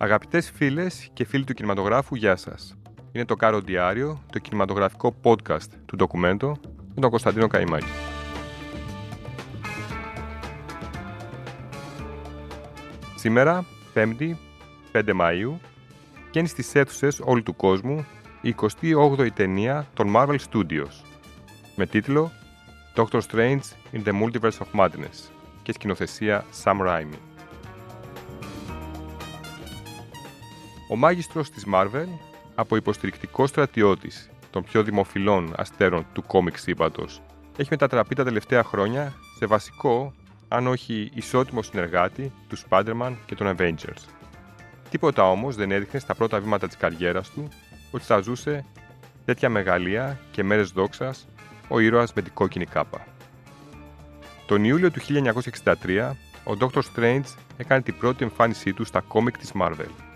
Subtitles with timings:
[0.00, 2.76] Αγαπητές φίλες και φίλοι του κινηματογράφου, γεια σας.
[3.12, 6.56] Είναι το Κάρο Διάριο, το κινηματογραφικό podcast του ντοκουμέντο
[6.94, 7.86] με τον Κωνσταντίνο Καϊμάκη.
[13.16, 13.64] Σήμερα,
[13.94, 14.34] 5η,
[14.92, 15.58] 5 Μαΐου,
[16.28, 18.06] βγαίνει στις αίθουσες όλου του κόσμου
[18.40, 21.02] η 28η ταινία των Marvel Studios
[21.76, 22.30] με τίτλο
[22.94, 23.60] Doctor Strange
[23.92, 25.30] in the Multiverse of Madness
[25.62, 27.18] και σκηνοθεσία Sam Raimi.
[30.90, 32.06] Ο μάγιστρος της Marvel,
[32.54, 37.22] από υποστηρικτικό στρατιώτης των πιο δημοφιλών αστέρων του κόμικ σύμπαντος,
[37.56, 40.14] έχει μετατραπεί τα τελευταία χρόνια σε βασικό,
[40.48, 44.02] αν όχι ισότιμο συνεργάτη τους Spider-Man και των Avengers.
[44.90, 47.48] Τίποτα όμως δεν έδειχνε στα πρώτα βήματα της καριέρας του
[47.90, 48.64] ότι θα ζούσε
[49.24, 51.28] τέτοια μεγαλεία και μέρες δόξας
[51.68, 53.06] ο ήρωας με την κόκκινη κάπα.
[54.46, 56.10] Τον Ιούλιο του 1963,
[56.44, 56.80] ο Dr.
[56.94, 60.07] Strange έκανε την πρώτη εμφάνισή του στα κόμικ της Marvel,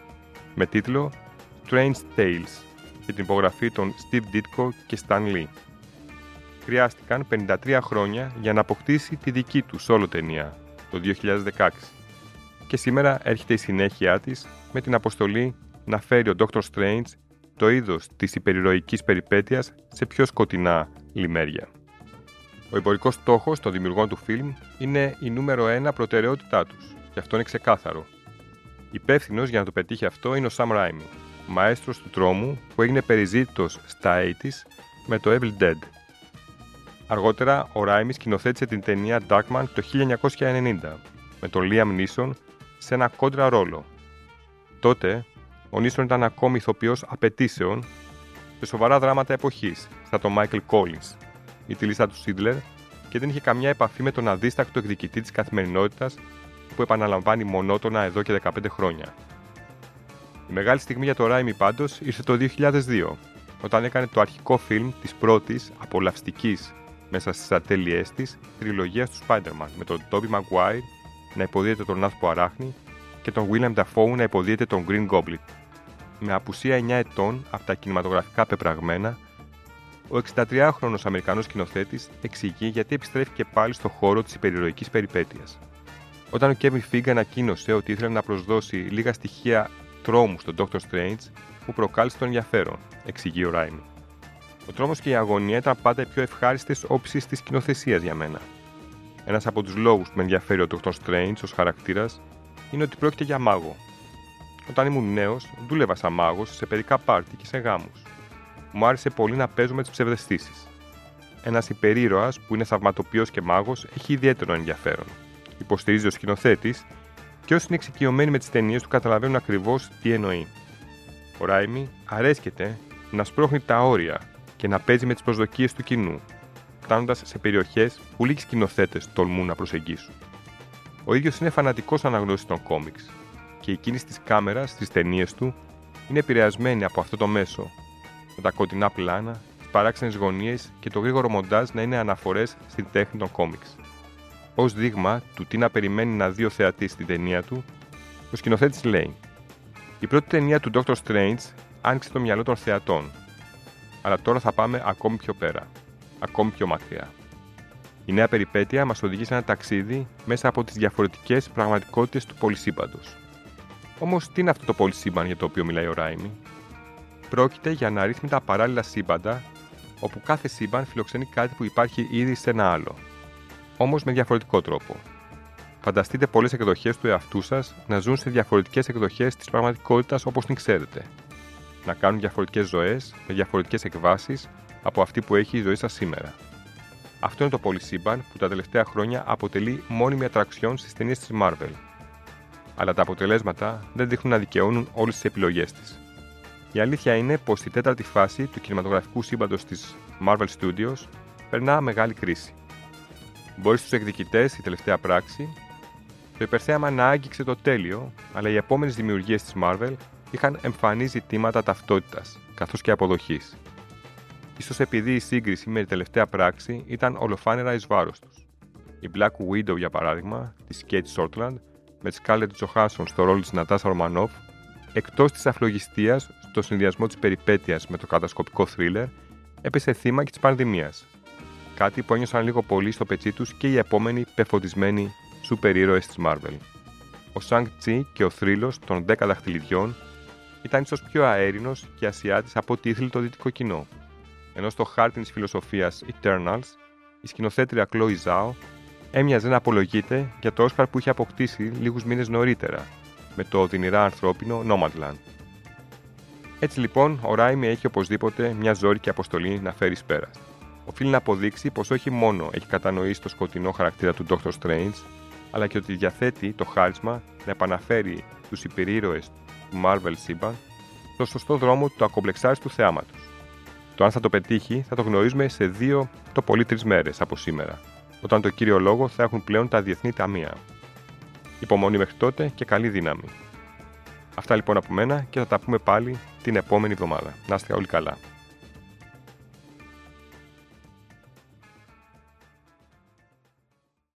[0.55, 1.12] με τίτλο
[1.70, 2.62] Strange Tales
[3.06, 5.47] και την υπογραφή των Steve Ditko και Stan Lee.
[6.64, 10.56] Χρειάστηκαν 53 χρόνια για να αποκτήσει τη δική του solo ταινία,
[10.91, 11.00] το
[11.58, 11.69] 2016.
[12.67, 16.61] Και σήμερα έρχεται η συνέχεια της με την αποστολή να φέρει ο Dr.
[16.75, 17.03] Strange
[17.56, 21.69] το είδος της υπερηρωικής περιπέτειας σε πιο σκοτεινά λιμέρια.
[22.70, 27.36] Ο εμπορικός στόχος των δημιουργών του φιλμ είναι η νούμερο ένα προτεραιότητά τους, και αυτό
[27.36, 28.06] είναι ξεκάθαρο.
[28.93, 31.03] Υπεύθυνος για να το πετύχει αυτό είναι ο Sam Raimi,
[31.47, 34.73] μαέστρος του τρόμου που έγινε περιζήτητος στα 80s
[35.07, 35.79] με το Evil Dead.
[37.07, 39.83] Αργότερα, ο Raimi σκηνοθέτησε την ταινία Darkman το
[40.39, 40.79] 1990
[41.41, 42.31] με τον Liam Neeson
[42.79, 43.85] σε ένα κόντρα ρόλο.
[44.81, 45.25] Τότε,
[45.70, 47.85] ο Neeson ήταν ακόμη ηθοποιός απαιτήσεων
[48.59, 51.17] σε σοβαρά δράματα εποχής, σαν τον Michael Collins,
[51.67, 52.55] ή τη λίστα του Σίτλερ
[53.09, 56.15] και δεν είχε καμιά επαφή με τον αδίστακτο εκδικητή της καθημερινότητας
[56.73, 59.15] που επαναλαμβάνει μονότονα εδώ και 15 χρόνια.
[60.48, 63.17] Η μεγάλη στιγμή για το Ράιμι πάντως ήρθε το 2002,
[63.62, 66.73] όταν έκανε το αρχικό φιλμ της πρώτης απολαυστικής
[67.11, 70.83] μέσα στις ατέλειές της τριλογίας του Spider-Man με τον Tobey Maguire
[71.35, 72.75] να υποδίεται τον Νάθπο Αράχνη
[73.23, 75.39] και τον William Dafoe να υποδίεται τον Green Goblin.
[76.19, 79.19] Με απουσία 9 ετών από τα κινηματογραφικά πεπραγμένα,
[80.08, 85.58] ο 63χρονο Αμερικανός σκηνοθέτης εξηγεί γιατί επιστρέφει και πάλι στο χώρο της υπερηρωικής περιπέτειας.
[86.35, 89.70] Όταν ο Kevin Feige ανακοίνωσε ότι ήθελε να προσδώσει λίγα στοιχεία
[90.03, 91.31] τρόμου στον Doctor Strange,
[91.67, 93.83] μου προκάλεσε τον ενδιαφέρον, εξηγεί ο Ράιμι.
[94.69, 98.41] Ο τρόμος και η αγωνία ήταν πάντα οι πιο ευχάριστες όψεις της σκηνοθεσία για μένα.
[99.25, 102.20] Ένας από τους λόγους που με ενδιαφέρει ο Doctor Strange ως χαρακτήρας
[102.70, 103.77] είναι ότι πρόκειται για μάγο.
[104.70, 108.03] Όταν ήμουν νέος, δούλευα σαν μάγος σε παιδικά πάρτι και σε γάμους
[108.73, 110.67] μου άρεσε πολύ να παίζω με τις ψευδεστήσεις.
[111.43, 115.07] Ένας υπερήρωας που είναι θαυματοποιός και μάγος έχει ιδιαίτερο ενδιαφέρον.
[115.58, 116.85] Υποστηρίζει ο σκηνοθέτης
[117.45, 120.46] και όσοι είναι εξοικειωμένοι με τις ταινίες του καταλαβαίνουν ακριβώς τι εννοεί.
[121.39, 122.79] Ο Ράιμι αρέσκεται
[123.11, 124.20] να σπρώχνει τα όρια
[124.57, 126.20] και να παίζει με τις προσδοκίες του κοινού,
[126.80, 130.14] φτάνοντας σε περιοχές που λίγοι σκηνοθέτες τολμούν να προσεγγίσουν.
[131.05, 133.11] Ο ίδιος είναι φανατικός αναγνώστης των κόμιξ
[133.61, 135.55] και η κίνηση της κάμερας στις ταινίες του
[136.11, 137.70] είναι επηρεασμένη από αυτό το μέσο
[138.37, 142.87] με τα κοντινά πλάνα, τις παράξενες γωνίες και το γρήγορο μοντάζ να είναι αναφορές στην
[142.93, 143.76] τέχνη των κόμιξ.
[144.55, 147.64] Ω δείγμα του τι να περιμένει να δει ο θεατή στην ταινία του,
[148.32, 149.14] ο σκηνοθέτης λέει:
[150.00, 153.11] Η πρώτη ταινία του Doctor Strange άνοιξε το μυαλό των θεατών.
[154.02, 155.67] Αλλά τώρα θα πάμε ακόμη πιο πέρα,
[156.19, 157.11] ακόμη πιο μακριά.
[158.05, 163.17] Η νέα περιπέτεια μας οδηγεί σε ένα ταξίδι μέσα από τις διαφορετικές πραγματικότητες του πολυσύμπαντος.
[163.99, 166.31] Όμως, τι είναι αυτό το πολυσύμπαν για το οποίο μιλάει ο Ράιμι,
[167.32, 169.43] Πρόκειται για αναρρύθμιτα παράλληλα σύμπαντα,
[170.00, 172.94] όπου κάθε σύμπαν φιλοξενεί κάτι που υπάρχει ήδη σε ένα άλλο.
[173.82, 174.97] Όμως με διαφορετικό τρόπο.
[175.81, 180.55] Φανταστείτε πολλές εκδοχές του εαυτού σας να ζουν σε διαφορετικές εκδοχές της πραγματικότητας όπως την
[180.55, 181.05] ξέρετε.
[181.85, 184.49] Να κάνουν διαφορετικές ζωές με διαφορετικές εκβάσεις
[184.82, 186.35] από αυτή που έχει η ζωή σας σήμερα.
[187.20, 191.73] Αυτό είναι το πολυσύμπαν που τα τελευταία χρόνια αποτελεί μόνιμη ατραξιόν στις ταινίες της Marvel.
[192.76, 195.99] Αλλά τα αποτελέσματα δεν δείχνουν να δικαιώνουν όλες τις επιλογές της.
[196.73, 199.94] Η αλήθεια είναι πως η τέταρτη φάση του κινηματογραφικού σύμπαντος της
[200.26, 201.06] Marvel Studios
[201.50, 202.55] περνά μεγάλη κρίση.
[203.56, 205.49] Μπορείς στους εκδικητές η τελευταία πράξη,
[206.38, 209.94] το υπερθέαμα να άγγιξε το τέλειο, αλλά οι επόμενες δημιουργίες της Marvel
[210.31, 213.56] είχαν εμφανεί ζητήματα ταυτότητας καθώς και αποδοχής.
[214.58, 218.46] Ίσως επειδή η σύγκριση με τη τελευταία πράξη ήταν ολοφάνερα εις βάρος τους.
[219.00, 221.54] Η Black Widow, για παράδειγμα, της Kate Shortland,
[222.02, 224.31] με τη Scarlett Johansson στο ρόλο της Νατάσα Ρωμανόφ,
[224.93, 229.06] εκτός της αφλογιστίας στο συνδυασμό της περιπέτειας με το κατασκοπικό θρίλερ,
[229.60, 231.04] έπεσε θύμα και της πανδημίας.
[231.74, 236.16] Κάτι που ένιωσαν λίγο πολύ στο πετσί τους και οι επόμενοι πεφωτισμένοι σούπερ ήρωες της
[236.24, 236.56] Marvel.
[237.32, 239.94] ο Σανγκ Τσι και ο θρύλος των 10 δαχτυλιδιών
[240.62, 243.86] ήταν ίσως πιο αέρινος και ασιάτης από ό,τι ήθελε το δυτικό κοινό.
[244.54, 246.64] Ενώ στο χάρτη της φιλοσοφίας Eternals,
[247.20, 248.50] η σκηνοθέτρια Chloe Zhao
[249.10, 252.86] έμοιαζε να απολογείται για το Όσκαρ που είχε αποκτήσει λίγους μήνες νωρίτερα,
[253.36, 255.16] με το οδυνηρά ανθρώπινο Nomadland.
[256.58, 260.30] Έτσι λοιπόν, ο Ράιμι έχει οπωσδήποτε μια ζώρικη αποστολή να φέρει πέρας.
[260.84, 264.50] Οφείλει να αποδείξει πως όχι μόνο έχει κατανοήσει το σκοτεινό χαρακτήρα του Dr.
[264.61, 264.94] Strange,
[265.50, 269.31] αλλά και ότι διαθέτει το χάρισμα να επαναφέρει τους υπερήρωες
[269.70, 270.55] του Marvel σύμπαν
[271.14, 273.29] στο σωστό δρόμο του ακομπλεξάριστου θεάματος.
[273.94, 277.37] Το αν θα το πετύχει θα το γνωρίζουμε σε δύο το πολύ τρεις μέρες από
[277.37, 277.81] σήμερα,
[278.20, 280.55] όταν το κύριο λόγο θα έχουν πλέον τα διεθνή ταμεία.
[281.61, 283.28] Υπομονή μέχρι τότε και καλή δύναμη.
[284.35, 287.35] Αυτά λοιπόν από μένα και θα τα πούμε πάλι την επόμενη εβδομάδα.
[287.46, 288.17] Να είστε όλοι καλά.